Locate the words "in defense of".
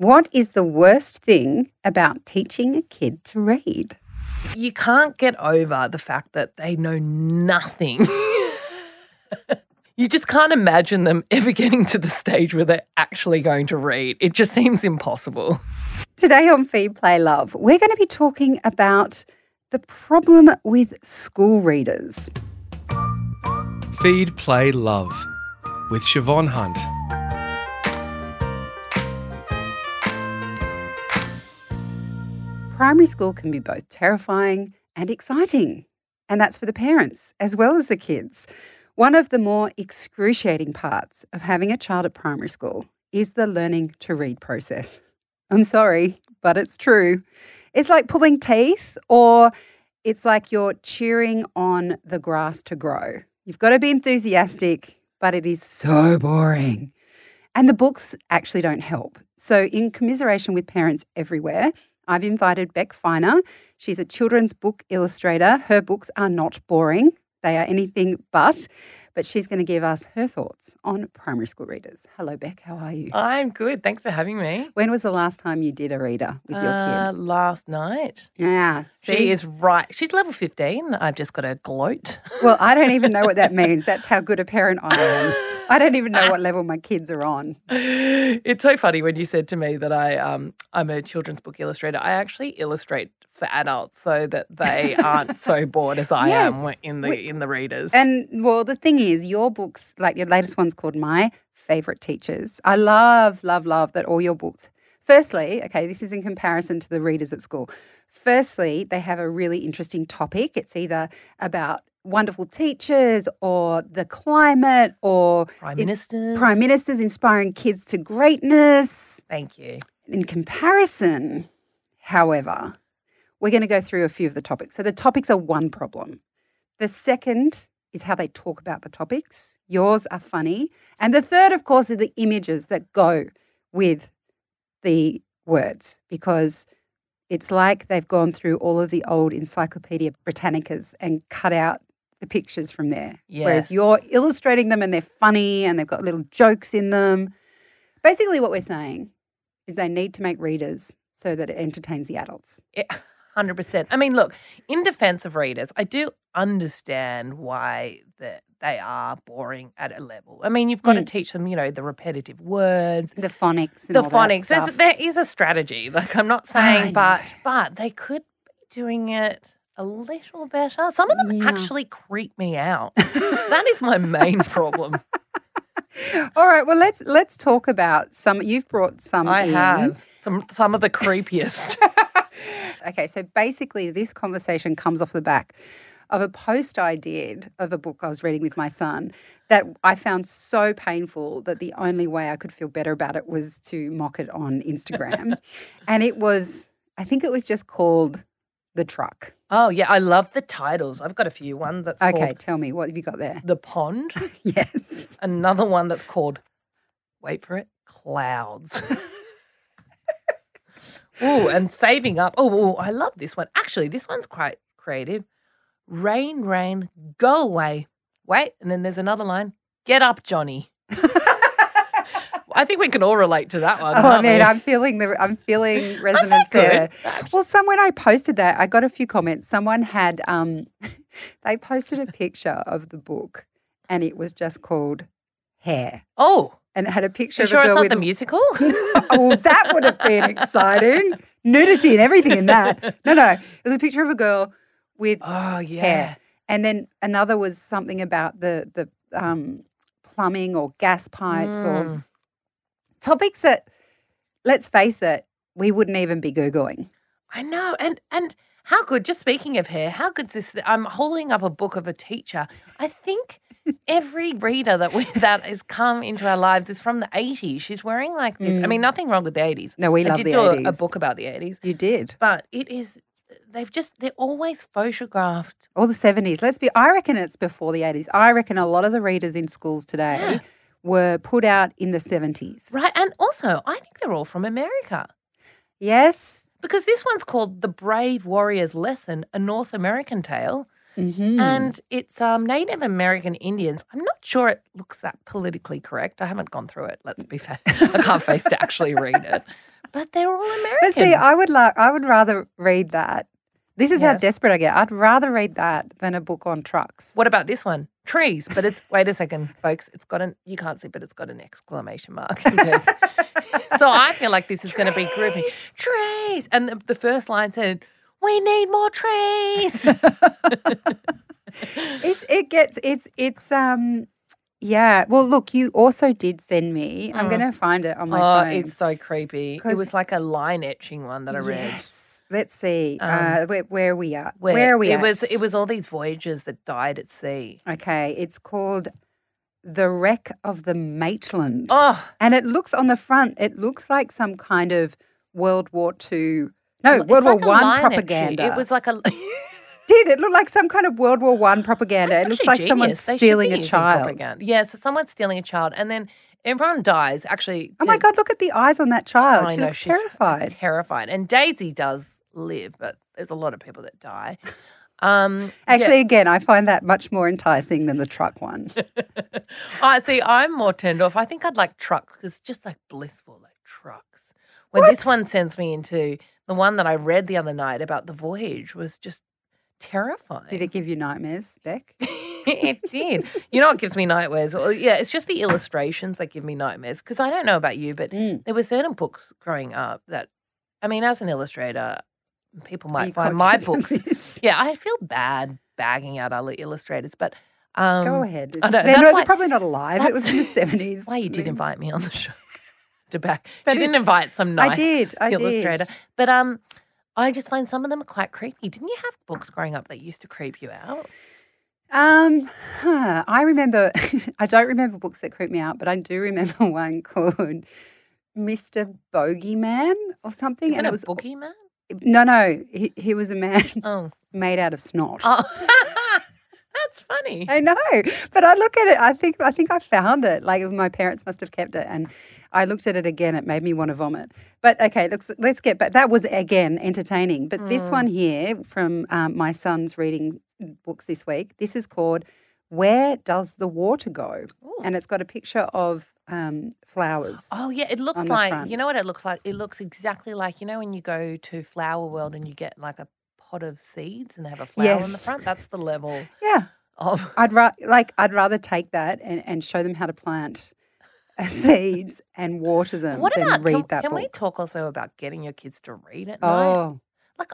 154.68-155.36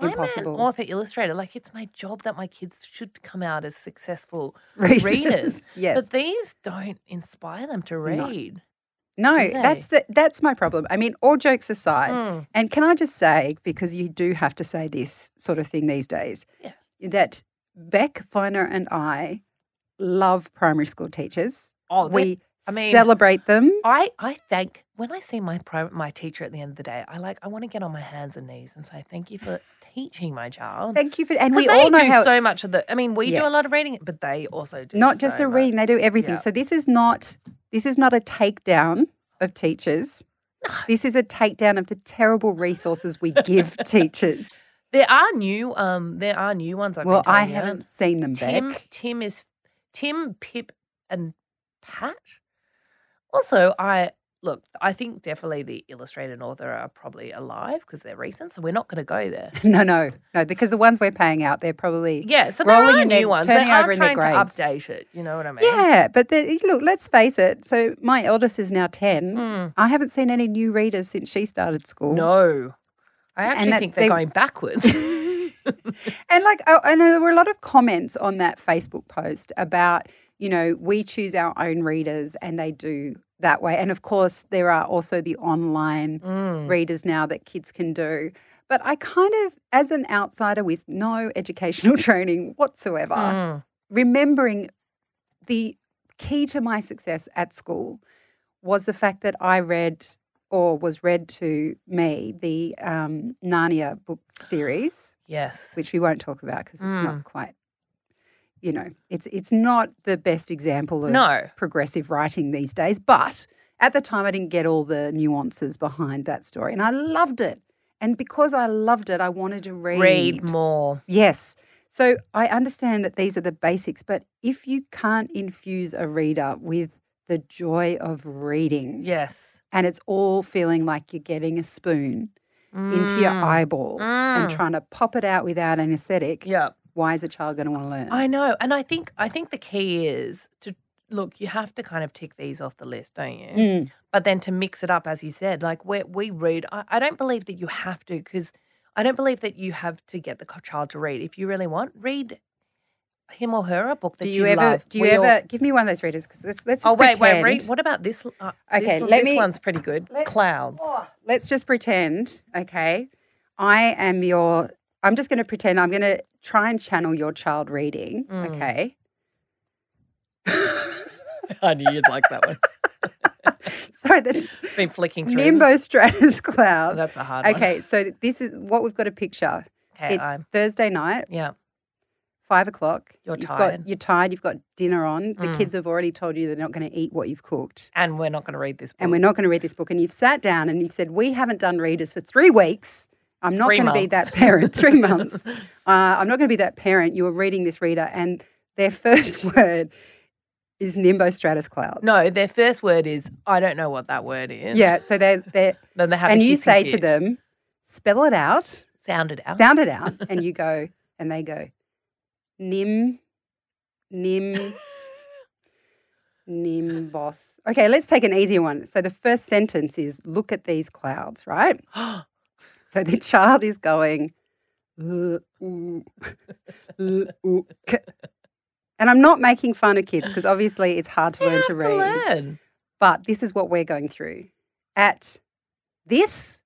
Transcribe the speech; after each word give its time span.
uh, 0.00 0.04
I'm 0.06 0.10
impossible. 0.12 0.54
an 0.54 0.60
author 0.60 0.84
illustrator. 0.86 1.34
Like 1.34 1.56
it's 1.56 1.72
my 1.74 1.88
job 1.94 2.22
that 2.24 2.36
my 2.36 2.46
kids 2.46 2.86
should 2.90 3.22
come 3.22 3.42
out 3.42 3.64
as 3.64 3.76
successful 3.76 4.54
readers. 4.76 5.02
readers. 5.04 5.62
yes. 5.76 5.94
But 5.96 6.10
these 6.10 6.54
don't 6.62 6.98
inspire 7.08 7.66
them 7.66 7.82
to 7.82 7.98
read. 7.98 8.62
No, 9.16 9.36
do 9.36 9.52
that's 9.52 9.88
the 9.88 10.04
that's 10.10 10.42
my 10.42 10.54
problem. 10.54 10.86
I 10.90 10.96
mean, 10.96 11.16
all 11.22 11.36
jokes 11.36 11.68
aside, 11.70 12.12
Mm. 12.12 12.46
and 12.54 12.70
can 12.70 12.84
I 12.84 12.94
just 12.94 13.16
say 13.16 13.56
because 13.64 13.96
you 13.96 14.08
do 14.08 14.32
have 14.32 14.54
to 14.54 14.64
say 14.64 14.86
this 14.86 15.32
sort 15.38 15.58
of 15.58 15.66
thing 15.66 15.88
these 15.88 16.06
days, 16.06 16.46
Yeah. 16.62 16.72
that 17.10 17.42
Beck 17.74 18.22
Feiner 18.30 18.64
and 18.64 18.86
I 18.92 19.42
love 19.98 20.52
primary 20.54 20.86
school 20.86 21.08
teachers. 21.08 21.72
Oh, 21.90 22.06
we 22.06 22.38
I 22.68 22.70
mean- 22.70 22.92
celebrate 22.92 23.46
them. 23.46 23.72
I, 23.84 24.10
I 24.20 24.36
thank 24.48 24.84
when 24.96 25.10
I 25.12 25.20
see 25.20 25.40
my 25.40 25.58
pri- 25.58 25.88
my 25.90 26.10
teacher 26.10 26.44
at 26.44 26.52
the 26.52 26.60
end 26.60 26.70
of 26.72 26.76
the 26.76 26.82
day, 26.84 27.04
I 27.08 27.18
like 27.18 27.38
I 27.42 27.48
want 27.48 27.62
to 27.64 27.68
get 27.68 27.82
on 27.82 27.92
my 27.92 28.00
hands 28.00 28.36
and 28.36 28.46
knees 28.46 28.72
and 28.76 28.86
say 28.86 29.04
thank 29.10 29.30
you 29.32 29.38
for 29.38 29.60
teaching 30.04 30.34
my 30.34 30.50
child. 30.50 30.94
Thank 30.94 31.18
you 31.18 31.26
for, 31.26 31.34
and 31.34 31.54
we 31.54 31.68
all 31.68 31.90
know 31.90 32.00
do 32.00 32.10
how. 32.10 32.24
so 32.24 32.40
much 32.40 32.64
of 32.64 32.72
the. 32.72 32.90
I 32.90 32.94
mean, 32.94 33.14
we 33.14 33.30
do 33.30 33.44
a 33.44 33.50
lot 33.50 33.64
of 33.64 33.72
reading, 33.72 33.98
but 34.02 34.20
they 34.20 34.46
also 34.48 34.84
do 34.84 34.96
not 34.96 35.18
just 35.18 35.36
so 35.36 35.44
the 35.44 35.48
much. 35.48 35.56
reading; 35.56 35.76
they 35.76 35.86
do 35.86 35.98
everything. 35.98 36.34
Yeah. 36.34 36.40
So 36.40 36.50
this 36.50 36.72
is 36.72 36.86
not 36.88 37.36
this 37.72 37.86
is 37.86 37.98
not 37.98 38.12
a 38.12 38.20
takedown 38.20 39.06
of 39.40 39.54
teachers. 39.54 40.24
No. 40.66 40.74
This 40.88 41.04
is 41.04 41.14
a 41.14 41.22
takedown 41.22 41.78
of 41.78 41.86
the 41.86 41.94
terrible 41.96 42.52
resources 42.52 43.20
we 43.20 43.32
give 43.32 43.76
teachers. 43.84 44.48
There 44.92 45.10
are 45.10 45.32
new 45.34 45.74
um 45.76 46.18
there 46.18 46.38
are 46.38 46.54
new 46.54 46.76
ones. 46.76 46.98
I've 46.98 47.06
well, 47.06 47.22
I 47.26 47.44
haven't 47.44 47.84
seen 47.84 48.20
them, 48.20 48.34
Tim 48.34 48.70
Beck. 48.70 48.86
Tim 48.90 49.22
is 49.22 49.44
Tim 49.92 50.34
Pip 50.40 50.72
and 51.10 51.34
Pat. 51.82 52.16
Also, 53.32 53.74
I 53.78 54.10
look. 54.42 54.62
I 54.80 54.92
think 54.92 55.22
definitely 55.22 55.62
the 55.64 55.84
illustrator 55.88 56.32
and 56.32 56.42
author 56.42 56.70
are 56.70 56.88
probably 56.88 57.32
alive 57.32 57.80
because 57.80 58.00
they're 58.00 58.16
recent, 58.16 58.52
so 58.54 58.62
we're 58.62 58.72
not 58.72 58.86
going 58.88 58.98
to 58.98 59.04
go 59.04 59.28
there. 59.30 59.50
No, 59.64 59.82
no, 59.82 60.10
no, 60.34 60.44
because 60.44 60.70
the 60.70 60.76
ones 60.76 61.00
we're 61.00 61.10
paying 61.10 61.42
out, 61.42 61.60
they're 61.60 61.72
probably 61.74 62.24
Yeah, 62.26 62.50
so 62.52 62.64
there 62.64 62.74
are 62.76 63.04
new 63.04 63.08
their- 63.08 63.28
ones. 63.28 63.46
They 63.46 63.56
are 63.56 63.82
over 63.82 63.92
in 63.92 63.98
their 63.98 64.14
trying 64.14 64.32
to 64.34 64.38
update 64.52 64.88
it. 64.90 65.08
You 65.12 65.22
know 65.22 65.36
what 65.36 65.46
I 65.46 65.52
mean? 65.52 65.64
Yeah, 65.64 66.08
but 66.08 66.28
the, 66.28 66.58
look, 66.64 66.82
let's 66.82 67.08
face 67.08 67.38
it. 67.38 67.64
So 67.64 67.94
my 68.00 68.22
eldest 68.24 68.58
is 68.58 68.70
now 68.72 68.86
10. 68.90 69.34
Mm. 69.36 69.72
I 69.76 69.88
haven't 69.88 70.10
seen 70.12 70.30
any 70.30 70.46
new 70.48 70.72
readers 70.72 71.08
since 71.08 71.28
she 71.30 71.44
started 71.46 71.86
school. 71.86 72.14
No, 72.14 72.74
I 73.36 73.44
actually 73.44 73.72
think 73.72 73.94
they're 73.94 74.04
the- 74.04 74.08
going 74.08 74.28
backwards. 74.28 74.86
And 76.30 76.44
like, 76.44 76.60
oh, 76.66 76.80
I 76.82 76.94
know 76.94 77.10
there 77.10 77.20
were 77.20 77.30
a 77.30 77.34
lot 77.34 77.48
of 77.48 77.60
comments 77.60 78.16
on 78.16 78.38
that 78.38 78.58
Facebook 78.64 79.06
post 79.08 79.52
about, 79.58 80.06
you 80.38 80.48
know, 80.48 80.76
we 80.78 81.02
choose 81.04 81.34
our 81.34 81.52
own 81.58 81.82
readers 81.82 82.36
and 82.40 82.58
they 82.58 82.72
do 82.72 83.16
that 83.40 83.60
way. 83.62 83.76
And 83.76 83.90
of 83.90 84.02
course, 84.02 84.44
there 84.50 84.70
are 84.70 84.84
also 84.84 85.20
the 85.20 85.36
online 85.36 86.20
Mm. 86.20 86.68
readers 86.68 87.04
now 87.04 87.26
that 87.26 87.44
kids 87.44 87.70
can 87.72 87.92
do. 87.92 88.30
But 88.68 88.80
I 88.84 88.96
kind 88.96 89.32
of, 89.46 89.54
as 89.72 89.90
an 89.90 90.06
outsider 90.10 90.62
with 90.64 90.84
no 90.88 91.30
educational 91.36 91.96
training 91.96 92.54
whatsoever, 92.56 93.14
Mm. 93.14 93.64
remembering 93.90 94.70
the 95.46 95.76
key 96.18 96.46
to 96.46 96.60
my 96.60 96.80
success 96.80 97.28
at 97.36 97.52
school 97.54 98.00
was 98.62 98.86
the 98.86 98.92
fact 98.92 99.22
that 99.22 99.34
I 99.40 99.60
read 99.60 100.04
or 100.50 100.76
was 100.78 101.04
read 101.04 101.28
to 101.28 101.76
me 101.86 102.34
the 102.40 102.74
um, 102.78 103.36
Narnia 103.44 104.02
book 104.04 104.20
series, 104.42 105.14
Yes. 105.26 105.70
which 105.74 105.92
we 105.92 106.00
won't 106.00 106.20
talk 106.20 106.42
about 106.42 106.64
because 106.64 106.80
it's 106.80 106.90
Mm. 107.00 107.02
not 107.04 107.24
quite, 107.24 107.54
you 108.62 108.72
know, 108.72 108.90
it's 109.10 109.26
it's 109.32 109.52
not 109.52 109.90
the 110.04 110.16
best 110.16 110.50
example 110.50 111.04
of 111.06 111.12
No. 111.12 111.42
progressive 111.56 112.10
writing 112.10 112.50
these 112.50 112.72
days. 112.72 112.98
But 112.98 113.46
at 113.80 113.92
the 113.92 114.00
time, 114.00 114.24
I 114.26 114.30
didn't 114.30 114.48
get 114.50 114.66
all 114.66 114.84
the 114.84 115.12
nuances 115.12 115.76
behind 115.76 116.24
that 116.26 116.44
story, 116.44 116.72
and 116.72 116.82
I 116.82 116.90
loved 116.90 117.40
it. 117.40 117.60
And 118.00 118.16
because 118.16 118.54
I 118.54 118.66
loved 118.66 119.10
it, 119.10 119.20
I 119.20 119.28
wanted 119.28 119.64
to 119.64 119.74
read. 119.74 120.00
Read 120.00 120.50
more. 120.50 121.02
Yes. 121.06 121.56
So 121.90 122.16
I 122.34 122.46
understand 122.48 123.04
that 123.04 123.16
these 123.16 123.36
are 123.36 123.40
the 123.40 123.50
basics, 123.52 124.02
but 124.02 124.22
if 124.42 124.66
you 124.66 124.84
can't 124.92 125.30
infuse 125.32 125.94
a 125.94 126.06
reader 126.06 126.54
with 126.60 126.90
the 127.28 127.38
joy 127.38 127.96
of 128.00 128.24
reading. 128.24 129.02
Yes. 129.04 129.58
And 129.72 129.86
it's 129.86 130.00
all 130.06 130.42
feeling 130.42 130.84
like 130.86 131.12
you're 131.12 131.20
getting 131.20 131.58
a 131.58 131.62
spoon 131.62 132.30
into 132.74 133.20
your 133.20 133.32
Mm. 133.32 133.42
eyeball 133.44 133.98
and 134.00 134.50
Mm. 134.50 134.54
trying 134.56 134.72
to 134.72 134.80
pop 134.80 135.14
it 135.16 135.24
out 135.24 135.44
without 135.44 135.78
anesthetic. 135.78 136.46
Yeah. 136.46 136.70
Why 136.98 137.14
is 137.14 137.22
a 137.22 137.28
child 137.28 137.56
going 137.56 137.66
to 137.66 137.70
want 137.70 137.84
to 137.84 137.90
learn? 137.90 138.08
I 138.10 138.26
know. 138.26 138.56
And 138.60 138.74
I 138.74 138.82
think 138.82 139.12
I 139.16 139.28
think 139.28 139.50
the 139.50 139.58
key 139.70 140.06
is 140.08 140.48
to 140.62 140.74
look, 141.10 141.40
you 141.40 141.46
have 141.46 141.74
to 141.76 141.82
kind 141.82 142.02
of 142.04 142.12
tick 142.12 142.36
these 142.36 142.60
off 142.60 142.76
the 142.76 142.84
list, 142.84 143.14
don't 143.14 143.38
you? 143.38 143.48
Mm. 143.56 143.90
But 144.12 144.24
then 144.24 144.40
to 144.40 144.50
mix 144.52 144.82
it 144.82 144.90
up, 144.90 145.06
as 145.06 145.22
you 145.22 145.30
said, 145.30 145.62
like 145.62 145.84
we 145.84 146.02
we 146.02 146.30
read. 146.30 146.66
I, 146.72 146.84
I 146.88 146.98
don't 146.98 147.16
believe 147.16 147.44
that 147.46 147.54
you 147.62 147.68
have 147.68 148.04
to 148.06 148.16
because 148.16 148.50
I 148.96 149.02
don't 149.04 149.14
believe 149.14 149.40
that 149.40 149.56
you 149.56 149.70
have 149.72 150.04
to 150.08 150.18
get 150.18 150.38
the 150.40 150.46
child 150.62 150.90
to 150.90 150.98
read. 150.98 151.20
If 151.22 151.38
you 151.38 151.46
really 151.46 151.68
want, 151.68 151.92
read 151.94 152.40
him 153.30 153.54
or 153.54 153.62
her 153.66 153.90
a 153.90 153.94
book 153.96 154.16
that 154.16 154.24
do 154.24 154.30
you, 154.30 154.46
ever? 154.46 154.60
love. 154.60 154.88
Do 154.88 154.98
you 154.98 155.04
We 155.04 155.14
all- 155.16 155.24
ever 155.24 155.46
give 155.46 155.60
me 155.60 155.70
one 155.70 155.82
of 155.82 155.88
those 155.88 156.02
readers? 156.02 156.26
Because 156.26 156.44
let's 156.44 156.66
let's 156.66 156.82
just 156.82 156.92
Oh 156.92 156.96
wait, 156.96 157.20
wait, 157.20 157.42
read. 157.42 157.62
What 157.64 157.78
about 157.78 158.02
this? 158.02 158.26
Uh, 158.40 158.52
Okay, 158.74 158.98
this, 158.98 159.02
let 159.02 159.22
this 159.22 159.24
me- 159.32 159.36
one's 159.36 159.58
pretty 159.60 159.80
good. 159.80 160.08
let- 160.10 160.26
Clouds. 160.26 160.80
Oh, 160.82 161.06
let's 161.26 161.48
just 161.48 161.64
pretend. 161.66 162.42
Okay, 162.56 163.08
I 163.56 163.94
am 164.08 164.24
your. 164.24 164.70
I'm 165.08 165.16
just 165.16 165.28
going 165.30 165.38
to 165.38 165.44
pretend. 165.44 165.80
I'm 165.80 165.88
going 165.90 166.02
to 166.02 166.22
try 166.42 166.68
and 166.70 166.80
channel 166.80 167.14
your 167.14 167.32
child 167.32 167.70
reading. 167.70 168.26
Mm. 168.30 168.50
Okay. 168.50 168.96
I 171.62 171.74
knew 171.74 171.90
you'd 171.90 172.08
like 172.08 172.24
that 172.30 172.46
one. 172.46 172.58
so 174.06 174.20
the 174.20 174.46
Been 174.76 174.90
flicking 174.90 175.24
through. 175.28 175.42
them. 175.42 175.58
nimbostratus 175.58 176.38
Oh, 176.46 176.52
cloud. 176.52 176.98
that's 176.98 177.16
a 177.16 177.24
hard 177.24 177.46
one. 177.46 177.54
Okay, 177.56 177.80
so 177.80 178.12
this 178.20 178.40
is 178.40 178.50
what 178.54 178.82
we've 178.82 178.94
got 178.94 179.06
a 179.06 179.10
picture. 179.10 179.64
Okay. 179.96 180.14
it's 180.16 180.24
I'm, 180.24 180.46
Thursday 180.52 180.90
night, 180.90 181.24
yeah. 181.30 181.52
five 182.48 182.68
o'clock. 182.68 183.14
You're 183.24 183.36
You've 183.36 183.46
tired. 183.46 183.78
Got, 183.78 183.88
you're 183.88 183.96
tired. 183.96 184.32
You've 184.32 184.42
got 184.42 184.56
dinner 184.76 185.04
on. 185.04 185.34
The 185.38 185.48
Mm. 185.48 185.56
kids 185.56 185.72
have 185.74 185.86
already 185.86 186.12
told 186.12 186.36
you 186.36 186.46
they're 186.46 186.56
not 186.56 186.70
going 186.72 186.88
to 186.88 186.94
eat 186.96 187.12
what 187.12 187.28
you've 187.30 187.42
cooked. 187.42 187.90
And 187.96 188.18
we're 188.18 188.28
not 188.30 188.44
going 188.44 188.52
to 188.52 188.58
read 188.58 188.78
this 188.78 188.92
book. 188.92 188.98
and 189.00 189.10
we're 189.10 189.18
not 189.18 189.34
going 189.34 189.44
to 189.44 189.48
read 189.48 189.62
this 189.62 189.74
book. 189.74 189.90
And 189.90 190.00
you've 190.00 190.12
sat 190.12 190.42
down 190.42 190.68
and 190.68 190.82
you've 190.82 190.92
said, 190.92 191.10
We 191.12 191.32
haven't 191.32 191.60
done 191.60 191.78
readers 191.78 192.12
for 192.12 192.20
three 192.20 192.50
weeks. 192.50 193.08
I'm 193.42 193.56
not 193.56 193.68
going 193.68 193.86
to 193.86 193.92
be 193.92 194.06
that 194.06 194.32
parent. 194.32 194.74
Three 194.74 194.92
months. 195.00 195.46
Uh, 195.46 195.52
I'm 195.86 196.28
not 196.28 196.38
going 196.38 196.48
to 196.48 196.52
be 196.52 196.56
that 196.56 196.76
parent. 196.76 197.14
You 197.14 197.24
were 197.24 197.32
reading 197.32 197.64
this 197.64 197.80
reader, 197.80 198.10
and 198.12 198.42
their 198.76 198.90
first 198.90 199.44
word 199.56 199.90
is 200.80 200.96
nimbostratus 200.96 201.68
cloud. 201.68 202.00
No, 202.02 202.30
their 202.30 202.48
first 202.48 202.82
word 202.82 203.06
is 203.06 203.30
I 203.46 203.60
don't 203.60 203.76
know 203.76 203.90
what 203.90 204.06
that 204.06 204.24
word 204.24 204.50
is. 204.50 204.78
Yeah. 204.78 205.00
So 205.00 205.18
they're, 205.18 205.38
they're 205.52 205.76
Then 205.96 206.10
they 206.10 206.16
have 206.16 206.30
and 206.30 206.42
you 206.42 206.56
say 206.56 206.84
to 206.84 206.98
them, 206.98 207.38
Spell 207.84 208.24
it 208.24 208.34
out, 208.34 208.84
sound 209.06 209.32
it 209.32 209.40
out. 209.46 209.56
sound 209.56 209.78
it 209.78 209.88
out. 209.88 210.14
And 210.28 210.44
you 210.44 210.52
go, 210.52 210.88
and 211.18 211.32
they 211.32 211.42
go, 211.42 211.68
Nim, 212.58 213.18
Nim, 214.10 214.74
Nimbos. 216.48 217.54
Okay, 217.66 217.88
let's 217.88 218.06
take 218.06 218.24
an 218.24 218.34
easier 218.34 218.60
one. 218.60 218.86
So 218.86 219.00
the 219.00 219.10
first 219.10 219.46
sentence 219.46 219.96
is 219.96 220.20
Look 220.26 220.52
at 220.52 220.64
these 220.64 220.90
clouds, 220.90 221.46
right? 221.46 221.80
So 222.88 223.04
the 223.04 223.18
child 223.18 223.62
is 223.62 223.76
going, 223.76 224.32
"Uh, 224.98 225.38
ooh, 225.62 226.04
uh, 226.98 227.24
ooh, 227.46 227.66
and 228.98 229.10
I'm 229.10 229.20
not 229.20 229.40
making 229.40 229.74
fun 229.74 229.98
of 229.98 230.06
kids 230.06 230.26
because 230.26 230.46
obviously 230.46 230.96
it's 230.98 231.08
hard 231.08 231.34
to 231.34 231.44
learn 231.44 231.60
to 231.62 231.68
to 231.68 231.74
read. 231.74 231.96
learn. 231.96 232.58
But 232.98 233.24
this 233.24 233.42
is 233.42 233.54
what 233.54 233.68
we're 233.68 233.84
going 233.84 234.08
through. 234.08 234.48
At 234.96 235.38
this, 236.06 236.60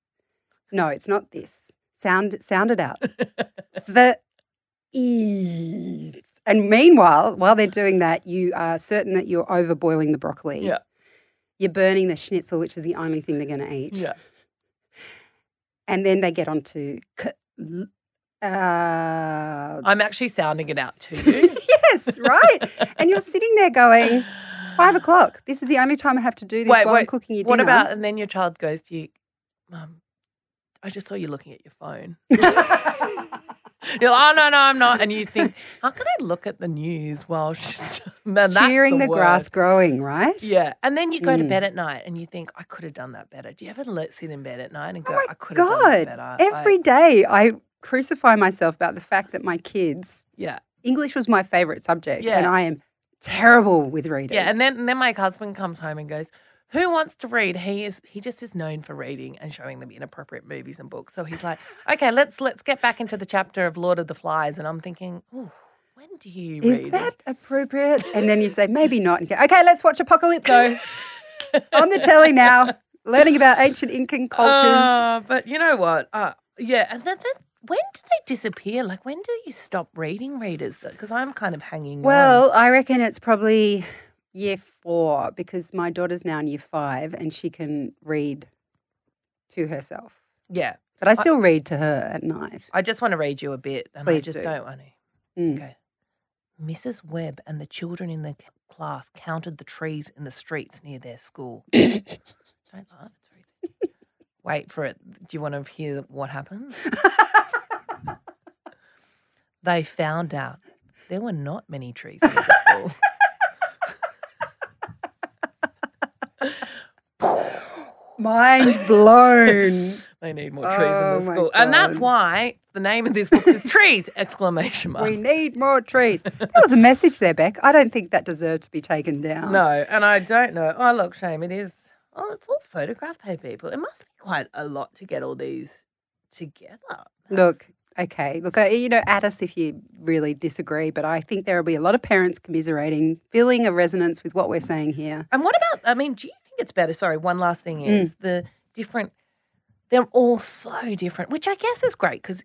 no, 0.71 0.87
it's 0.87 1.09
not 1.09 1.31
this. 1.31 1.73
Sound, 1.95 2.37
sound 2.41 2.71
it 2.71 2.79
out. 2.79 2.99
the 3.87 4.17
e. 4.93 6.13
And 6.45 6.69
meanwhile, 6.69 7.35
while 7.35 7.55
they're 7.55 7.67
doing 7.67 7.99
that, 7.99 8.25
you 8.25 8.51
are 8.55 8.79
certain 8.79 9.13
that 9.13 9.27
you're 9.27 9.45
overboiling 9.45 10.11
the 10.11 10.17
broccoli. 10.17 10.65
Yeah. 10.65 10.79
You're 11.59 11.69
burning 11.69 12.07
the 12.07 12.15
schnitzel, 12.15 12.59
which 12.59 12.77
is 12.77 12.83
the 12.83 12.95
only 12.95 13.21
thing 13.21 13.37
they're 13.37 13.47
going 13.47 13.59
to 13.59 13.73
eat. 13.73 13.95
Yeah. 13.95 14.13
And 15.87 16.05
then 16.05 16.21
they 16.21 16.31
get 16.31 16.47
on 16.47 16.61
to. 16.61 16.99
Uh, 18.41 19.81
I'm 19.85 20.01
actually 20.01 20.29
sounding 20.29 20.69
it 20.69 20.77
out 20.77 20.99
to 21.01 21.15
you. 21.15 21.57
yes, 21.69 22.17
right. 22.19 22.59
and 22.97 23.09
you're 23.09 23.21
sitting 23.21 23.53
there 23.55 23.69
going, 23.69 24.25
five 24.75 24.95
o'clock. 24.97 25.41
This 25.45 25.63
is 25.63 25.69
the 25.69 25.77
only 25.77 25.95
time 25.95 26.17
I 26.17 26.21
have 26.21 26.35
to 26.35 26.45
do 26.45 26.63
this 26.63 26.71
Wait, 26.71 26.85
while 26.85 26.95
I'm 26.95 27.01
wait, 27.01 27.07
cooking 27.07 27.35
your 27.35 27.43
dinner. 27.43 27.51
What 27.51 27.59
about, 27.61 27.91
and 27.91 28.03
then 28.03 28.17
your 28.17 28.27
child 28.27 28.59
goes 28.59 28.81
to 28.83 28.95
you, 28.95 29.07
Mum, 29.69 30.01
I 30.81 30.89
just 30.89 31.07
saw 31.07 31.15
you 31.15 31.27
looking 31.27 31.53
at 31.53 31.61
your 31.63 31.71
phone. 31.79 32.17
You're 34.01 34.11
like, 34.11 34.31
oh, 34.31 34.35
no, 34.35 34.49
no, 34.49 34.57
I'm 34.57 34.77
not. 34.79 35.01
And 35.01 35.11
you 35.11 35.25
think, 35.25 35.53
how 35.81 35.89
can 35.91 36.05
I 36.07 36.23
look 36.23 36.45
at 36.47 36.59
the 36.59 36.67
news 36.67 37.23
while 37.23 37.53
she's 37.53 38.01
Cheering 38.53 38.97
the, 38.99 39.07
word. 39.07 39.15
grass 39.17 39.49
growing, 39.49 40.01
right? 40.01 40.41
Yeah. 40.43 40.73
And 40.83 40.97
then 40.97 41.11
you 41.11 41.21
go 41.21 41.35
to 41.37 41.43
Mm. 41.43 41.49
bed 41.49 41.63
at 41.63 41.75
night 41.75 42.03
and 42.05 42.17
you 42.17 42.25
think, 42.25 42.51
I 42.55 42.63
could 42.63 42.83
have 42.83 42.93
done 42.93 43.11
that 43.13 43.29
better. 43.29 43.51
Do 43.51 43.65
you 43.65 43.71
ever 43.71 43.83
let, 43.83 44.13
sit 44.13 44.29
in 44.31 44.43
bed 44.43 44.59
at 44.59 44.71
night 44.71 44.95
and 44.95 45.05
Oh 45.07 45.11
go, 45.11 45.15
my 45.15 45.25
I 45.29 45.33
could 45.33 45.57
have 45.57 45.67
done 45.67 45.81
that 46.05 46.05
better? 46.17 46.37
Every 46.55 46.75
I, 46.75 46.81
day 46.81 47.25
I 47.29 47.51
crucify 47.81 48.35
myself 48.35 48.75
about 48.75 48.95
the 48.95 49.01
fact 49.01 49.31
that 49.33 49.43
my 49.43 49.57
kids, 49.57 50.25
yeah. 50.37 50.59
English 50.83 51.15
was 51.15 51.27
my 51.27 51.43
favorite 51.43 51.83
subject, 51.83 52.23
Yeah. 52.23 52.37
and 52.37 52.47
I 52.47 52.61
am 52.61 52.81
terrible 53.21 53.89
with 53.89 54.05
readers. 54.07 54.35
Yeah. 54.35 54.49
And 54.49 54.59
then, 54.59 54.77
and 54.79 54.89
then 54.89 54.97
my 54.97 55.11
husband 55.13 55.55
comes 55.55 55.79
home 55.79 55.97
and 55.97 56.09
goes, 56.09 56.31
who 56.73 56.89
wants 56.89 57.15
to 57.17 57.27
read? 57.27 57.55
He 57.55 57.85
is 57.85 58.01
he 58.03 58.19
just 58.19 58.43
is 58.43 58.53
known 58.53 58.81
for 58.81 58.95
reading 58.95 59.37
and 59.37 59.53
showing 59.53 59.79
them 59.79 59.91
inappropriate 59.91 60.47
movies 60.47 60.79
and 60.79 60.89
books. 60.89 61.13
So 61.13 61.23
he's 61.23 61.43
like, 61.43 61.59
okay, 61.91 62.11
let's 62.11 62.41
let's 62.41 62.63
get 62.63 62.81
back 62.81 62.99
into 62.99 63.15
the 63.15 63.25
chapter 63.25 63.65
of 63.67 63.77
Lord 63.77 63.99
of 63.99 64.07
the 64.07 64.15
Flies. 64.15 64.57
And 64.57 64.67
I'm 64.67 64.79
thinking, 64.79 65.21
oh, 65.33 65.51
when 65.93 66.09
do 66.19 66.29
you 66.29 66.61
Is 66.63 66.79
read? 66.79 66.85
Is 66.87 66.91
that 66.91 67.23
appropriate? 67.27 68.03
And 68.15 68.27
then 68.27 68.41
you 68.41 68.49
say, 68.49 68.65
maybe 68.67 68.99
not. 68.99 69.19
And 69.19 69.29
go, 69.29 69.35
okay, 69.35 69.63
let's 69.63 69.83
watch 69.83 69.99
Apocalypto 69.99 70.79
on 71.73 71.89
the 71.89 71.99
telly 71.99 72.31
now, 72.31 72.71
learning 73.05 73.35
about 73.35 73.59
ancient 73.59 73.91
Incan 73.91 74.27
cultures. 74.27 74.73
Uh, 74.75 75.21
but 75.27 75.47
you 75.47 75.59
know 75.59 75.75
what? 75.75 76.09
Uh, 76.11 76.33
yeah, 76.57 76.87
and 76.89 77.03
then, 77.03 77.17
then 77.17 77.43
when 77.67 77.79
do 77.93 77.99
they 78.09 78.33
disappear? 78.33 78.83
Like 78.83 79.05
when 79.05 79.21
do 79.21 79.31
you 79.45 79.51
stop 79.51 79.89
reading 79.95 80.39
readers? 80.39 80.79
Because 80.79 81.11
I'm 81.11 81.33
kind 81.33 81.53
of 81.53 81.61
hanging. 81.61 81.99
on. 81.99 82.03
Well, 82.03 82.51
I 82.51 82.69
reckon 82.69 82.99
it's 82.99 83.19
probably 83.19 83.85
year 84.33 84.57
four 84.57 85.31
because 85.35 85.73
my 85.73 85.89
daughter's 85.89 86.25
now 86.25 86.39
in 86.39 86.47
year 86.47 86.59
five 86.59 87.13
and 87.13 87.33
she 87.33 87.49
can 87.49 87.93
read 88.03 88.47
to 89.51 89.67
herself. 89.67 90.21
yeah, 90.49 90.75
But 90.99 91.07
I 91.07 91.13
still 91.13 91.37
read 91.37 91.65
to 91.67 91.77
her 91.77 92.09
at 92.13 92.23
night. 92.23 92.69
I 92.73 92.81
just 92.81 93.01
want 93.01 93.11
to 93.11 93.17
read 93.17 93.41
you 93.41 93.53
a 93.53 93.57
bit, 93.57 93.89
and 93.93 94.05
Please 94.05 94.23
I 94.23 94.25
just 94.25 94.37
do. 94.39 94.43
not 94.43 94.65
want 94.65 94.79
to. 94.79 95.41
Mm. 95.41 95.55
Okay. 95.55 95.75
Mrs. 96.63 97.03
Webb 97.05 97.41
and 97.45 97.59
the 97.61 97.65
children 97.65 98.09
in 98.09 98.21
the 98.23 98.35
c- 98.39 98.47
class 98.69 99.09
counted 99.15 99.57
the 99.57 99.63
trees 99.63 100.11
in 100.17 100.23
the 100.23 100.31
streets 100.31 100.81
near 100.83 100.99
their 100.99 101.17
school. 101.17 101.65
Don't 101.71 102.07
laugh. 102.73 103.11
Wait 104.43 104.71
for 104.71 104.85
it. 104.85 104.97
Do 105.27 105.37
you 105.37 105.41
want 105.41 105.53
to 105.65 105.71
hear 105.71 106.01
what 106.09 106.29
happened? 106.29 106.73
they 109.63 109.83
found 109.83 110.33
out 110.33 110.59
there 111.09 111.21
were 111.21 111.31
not 111.31 111.63
many 111.69 111.93
trees 111.93 112.19
near 112.21 112.31
the 112.31 112.55
school. 112.67 112.91
Mind 118.23 118.79
blown. 118.87 119.93
They 120.23 120.31
need 120.31 120.53
more 120.53 120.63
trees 120.63 120.77
Oh 120.79 121.17
in 121.17 121.25
the 121.25 121.29
my 121.31 121.35
school. 121.35 121.51
And 121.53 121.73
that's 121.73 121.97
why 121.97 122.55
the 122.71 122.79
name 122.79 123.05
of 123.05 123.13
this 123.13 123.29
book 123.29 123.45
is 123.45 123.61
Trees! 123.63 124.09
Exclamation 124.15 124.91
mark. 124.91 125.03
we 125.03 125.17
need 125.17 125.57
more 125.57 125.81
trees. 125.81 126.21
There 126.23 126.47
was 126.61 126.71
a 126.71 126.77
message 126.77 127.19
there, 127.19 127.33
Beck. 127.33 127.57
I 127.61 127.73
don't 127.73 127.91
think 127.91 128.11
that 128.11 128.23
deserved 128.23 128.63
to 128.63 128.71
be 128.71 128.79
taken 128.79 129.19
down. 129.19 129.51
No, 129.51 129.85
and 129.89 130.05
I 130.05 130.19
don't 130.19 130.53
know. 130.53 130.73
Oh, 130.77 130.93
look, 130.93 131.13
shame. 131.13 131.43
It 131.43 131.51
is. 131.51 131.75
Oh, 132.15 132.31
it's 132.31 132.47
all 132.47 132.61
photographed 132.69 133.19
by 133.25 133.35
people. 133.35 133.67
It 133.67 133.75
must 133.79 133.99
be 133.99 134.05
quite 134.17 134.47
a 134.53 134.65
lot 134.65 134.95
to 134.95 135.03
get 135.05 135.23
all 135.23 135.35
these 135.35 135.83
together. 136.31 136.77
That's- 136.89 137.05
Look, 137.29 137.69
okay. 137.99 138.39
Look, 138.41 138.57
uh, 138.57 138.61
you 138.67 138.87
know, 138.87 139.03
at 139.05 139.25
us 139.25 139.41
if 139.41 139.57
you 139.57 139.81
really 139.99 140.33
disagree, 140.33 140.89
but 140.89 141.03
I 141.03 141.19
think 141.19 141.45
there 141.45 141.57
will 141.57 141.63
be 141.65 141.75
a 141.75 141.81
lot 141.81 141.95
of 141.95 142.01
parents 142.01 142.39
commiserating, 142.39 143.19
feeling 143.29 143.67
a 143.67 143.73
resonance 143.73 144.23
with 144.23 144.35
what 144.35 144.47
we're 144.47 144.61
saying 144.61 144.93
here. 144.93 145.27
And 145.33 145.43
what 145.43 145.53
about? 145.57 145.81
I 145.83 145.95
mean, 145.95 146.13
do 146.13 146.27
you 146.27 146.33
it's 146.57 146.71
better? 146.71 146.93
Sorry, 146.93 147.17
one 147.17 147.39
last 147.39 147.61
thing 147.61 147.79
Mm. 147.79 147.87
is 147.87 148.15
the 148.19 148.43
different. 148.73 149.11
They're 149.89 150.07
all 150.11 150.39
so 150.39 150.95
different, 150.95 151.29
which 151.29 151.47
I 151.47 151.55
guess 151.55 151.83
is 151.83 151.95
great 151.95 152.21
because 152.21 152.43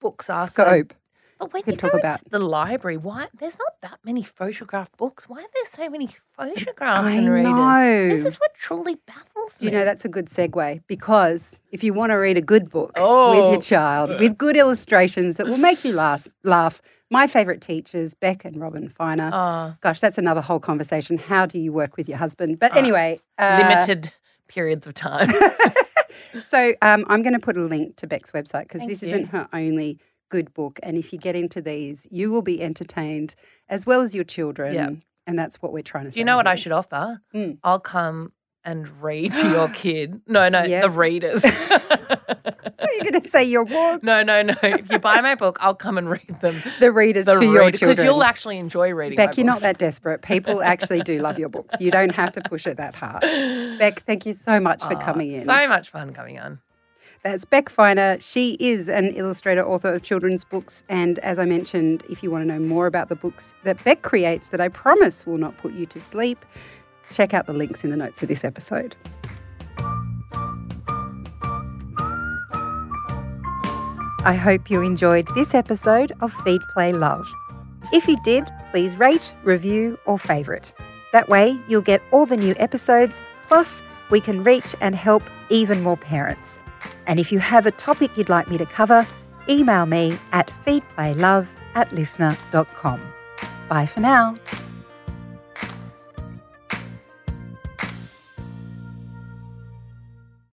books 0.00 0.28
are 0.28 0.46
so 0.46 0.52
Scope. 0.64 0.94
But 1.38 1.52
when 1.52 1.62
can 1.62 1.74
you 1.74 1.76
talk 1.78 1.92
go 1.92 1.98
about- 1.98 2.28
the 2.30 2.40
library, 2.40 2.96
why 2.96 3.28
there's 3.38 3.56
not 3.56 3.74
that 3.82 4.00
many 4.04 4.24
photograph 4.24 4.90
books? 4.96 5.28
Why 5.28 5.36
are 5.38 5.46
there 5.54 5.84
so 5.86 5.88
many 5.88 6.08
photographs 6.36 7.06
I 7.06 7.12
in 7.12 7.28
reading? 7.30 7.52
know. 7.54 8.08
This 8.08 8.24
is 8.24 8.40
what 8.40 8.54
truly 8.54 8.96
baffles 9.06 9.54
Do 9.56 9.66
you 9.66 9.70
me. 9.70 9.76
know 9.76 9.84
that's 9.84 10.04
a 10.04 10.08
good 10.08 10.26
segue? 10.26 10.82
Because 10.88 11.60
if 11.70 11.84
you 11.84 11.94
want 11.94 12.10
to 12.10 12.16
read 12.16 12.36
a 12.36 12.40
good 12.42 12.70
book 12.70 12.88
with 12.96 13.04
Oh. 13.06 13.52
your 13.52 13.60
child, 13.60 14.18
with 14.18 14.36
good 14.36 14.56
illustrations 14.56 15.36
that 15.36 15.46
will 15.46 15.58
make 15.58 15.84
you 15.84 15.92
laugh, 15.92 16.26
laugh. 16.42 16.82
My 17.10 17.26
favourite 17.26 17.60
teachers, 17.62 18.14
Beck 18.14 18.44
and 18.44 18.60
Robin 18.60 18.88
Feiner. 18.88 19.30
Uh, 19.32 19.72
Gosh, 19.80 20.00
that's 20.00 20.18
another 20.18 20.40
whole 20.42 20.60
conversation. 20.60 21.16
How 21.18 21.46
do 21.46 21.58
you 21.58 21.72
work 21.72 21.96
with 21.96 22.08
your 22.08 22.18
husband? 22.18 22.58
But 22.58 22.76
anyway, 22.76 23.20
uh, 23.38 23.60
limited 23.66 24.12
periods 24.48 24.86
of 24.86 24.94
time. 24.94 25.28
So 26.48 26.74
um, 26.82 27.04
I'm 27.08 27.22
going 27.22 27.32
to 27.34 27.38
put 27.38 27.56
a 27.56 27.60
link 27.62 27.96
to 27.96 28.06
Beck's 28.06 28.32
website 28.32 28.64
because 28.64 28.86
this 28.86 29.02
you. 29.02 29.08
isn't 29.08 29.26
her 29.26 29.48
only 29.52 29.98
good 30.30 30.52
book. 30.52 30.78
And 30.82 30.96
if 30.96 31.12
you 31.12 31.18
get 31.18 31.36
into 31.36 31.62
these, 31.62 32.06
you 32.10 32.30
will 32.30 32.42
be 32.42 32.60
entertained 32.62 33.34
as 33.68 33.86
well 33.86 34.00
as 34.02 34.14
your 34.14 34.24
children. 34.24 34.74
Yeah. 34.74 34.90
And 35.26 35.38
that's 35.38 35.62
what 35.62 35.72
we're 35.72 35.82
trying 35.82 36.04
to 36.04 36.10
say. 36.10 36.14
Do 36.14 36.20
you 36.20 36.24
know 36.24 36.36
what 36.36 36.46
I 36.46 36.54
should 36.56 36.72
offer? 36.72 37.20
Mm. 37.34 37.58
I'll 37.62 37.78
come 37.80 38.32
and 38.64 38.88
read 39.02 39.32
to 39.34 39.48
your 39.50 39.68
kid. 39.68 40.20
No, 40.26 40.48
no, 40.48 40.64
Yeah. 40.64 40.82
the 40.82 40.90
readers. 40.90 41.44
You 42.98 43.10
going 43.10 43.22
to 43.22 43.28
say 43.28 43.44
your 43.44 43.64
book? 43.64 44.02
no, 44.02 44.22
no, 44.22 44.42
no. 44.42 44.54
If 44.62 44.90
you 44.90 44.98
buy 44.98 45.20
my 45.20 45.34
book, 45.34 45.56
I'll 45.60 45.74
come 45.74 45.98
and 45.98 46.10
read 46.10 46.36
them. 46.40 46.54
The 46.80 46.92
readers 46.92 47.26
The 47.26 47.34
to 47.34 47.44
your 47.44 47.70
children. 47.70 47.90
because 47.90 48.04
you'll 48.04 48.22
actually 48.22 48.58
enjoy 48.58 48.92
reading. 48.92 49.16
Beck, 49.16 49.36
you're 49.36 49.46
not 49.46 49.60
that 49.60 49.78
desperate. 49.78 50.22
People 50.22 50.62
actually 50.62 51.00
do 51.00 51.20
love 51.20 51.38
your 51.38 51.48
books. 51.48 51.80
You 51.80 51.90
don't 51.90 52.14
have 52.14 52.32
to 52.32 52.40
push 52.42 52.66
it 52.66 52.76
that 52.76 52.94
hard. 52.94 53.20
Beck, 53.78 54.02
thank 54.04 54.26
you 54.26 54.32
so 54.32 54.58
much 54.60 54.82
for 54.82 54.94
Oh, 54.94 54.98
coming 54.98 55.32
in. 55.32 55.44
So 55.44 55.68
much 55.68 55.90
fun 55.90 56.12
coming 56.12 56.38
on. 56.38 56.60
That's 57.24 57.44
Beck 57.44 57.68
Feiner. 57.68 58.16
She 58.20 58.56
is 58.60 58.88
an 58.88 59.06
illustrator, 59.14 59.66
author 59.66 59.92
of 59.92 60.02
children's 60.02 60.44
books. 60.44 60.84
And 60.88 61.18
as 61.20 61.38
I 61.38 61.44
mentioned, 61.46 62.04
if 62.08 62.22
you 62.22 62.30
want 62.30 62.42
to 62.42 62.46
know 62.52 62.60
more 62.60 62.86
about 62.86 63.08
the 63.08 63.16
books 63.16 63.54
that 63.64 63.82
Beck 63.82 64.02
creates 64.02 64.50
that 64.50 64.60
I 64.60 64.68
promise 64.68 65.26
will 65.26 65.38
not 65.38 65.56
put 65.58 65.72
you 65.74 65.84
to 65.86 66.00
sleep, 66.00 66.44
check 67.12 67.34
out 67.34 67.46
the 67.46 67.54
links 67.54 67.82
in 67.82 67.90
the 67.90 67.96
notes 67.96 68.22
of 68.22 68.28
this 68.28 68.44
episode. 68.44 68.94
I 74.24 74.34
hope 74.34 74.70
you 74.70 74.82
enjoyed 74.82 75.28
this 75.34 75.54
episode 75.54 76.12
of 76.20 76.32
Feed 76.44 76.60
Play 76.72 76.92
Love. 76.92 77.26
If 77.92 78.08
you 78.08 78.20
did, 78.24 78.44
please 78.70 78.96
rate, 78.96 79.32
review, 79.44 79.98
or 80.06 80.18
favourite. 80.18 80.72
That 81.12 81.28
way, 81.28 81.58
you'll 81.68 81.82
get 81.82 82.02
all 82.10 82.26
the 82.26 82.36
new 82.36 82.54
episodes, 82.58 83.20
plus, 83.44 83.80
we 84.10 84.20
can 84.20 84.42
reach 84.42 84.74
and 84.80 84.94
help 84.94 85.22
even 85.50 85.82
more 85.82 85.96
parents. 85.96 86.58
And 87.06 87.18
if 87.18 87.30
you 87.32 87.38
have 87.38 87.66
a 87.66 87.70
topic 87.70 88.10
you'd 88.16 88.28
like 88.28 88.50
me 88.50 88.58
to 88.58 88.66
cover, 88.66 89.06
email 89.48 89.86
me 89.86 90.18
at 90.32 90.50
feedplaylove 90.66 91.46
at 91.74 91.92
listener.com. 91.92 93.00
Bye 93.68 93.86
for 93.86 94.00
now. 94.00 94.34